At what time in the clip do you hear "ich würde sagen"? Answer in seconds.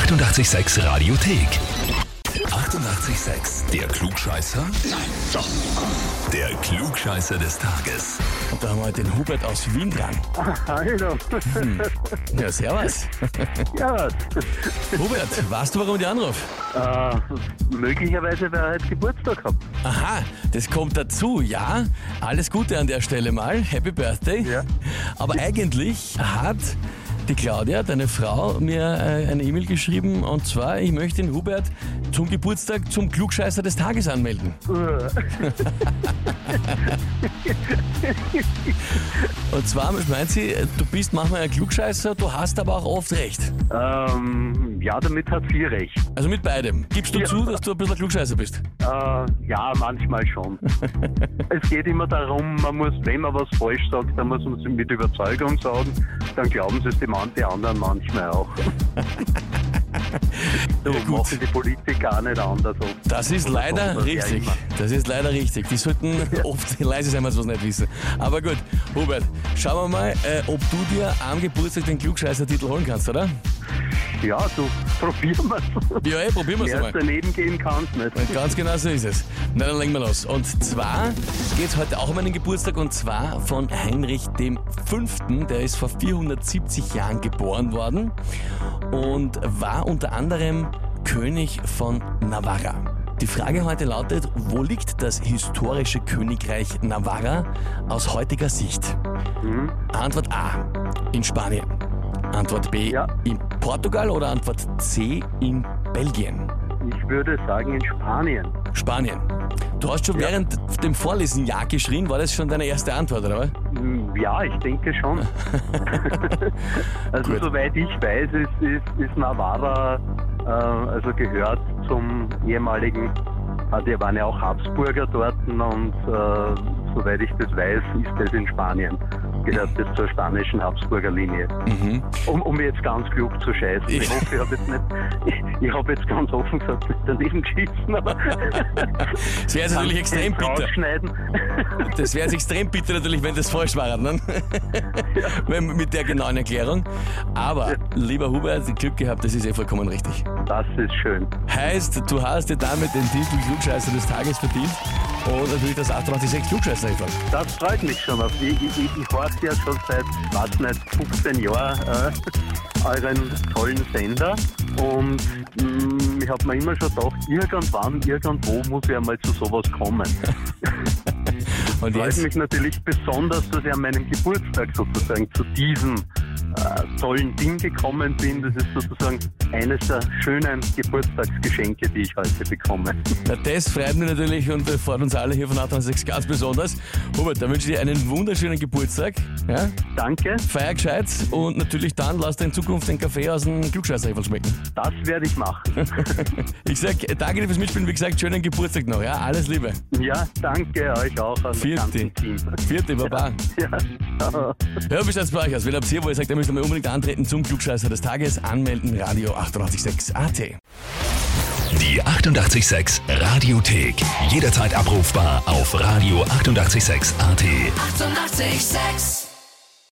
106.88-107.74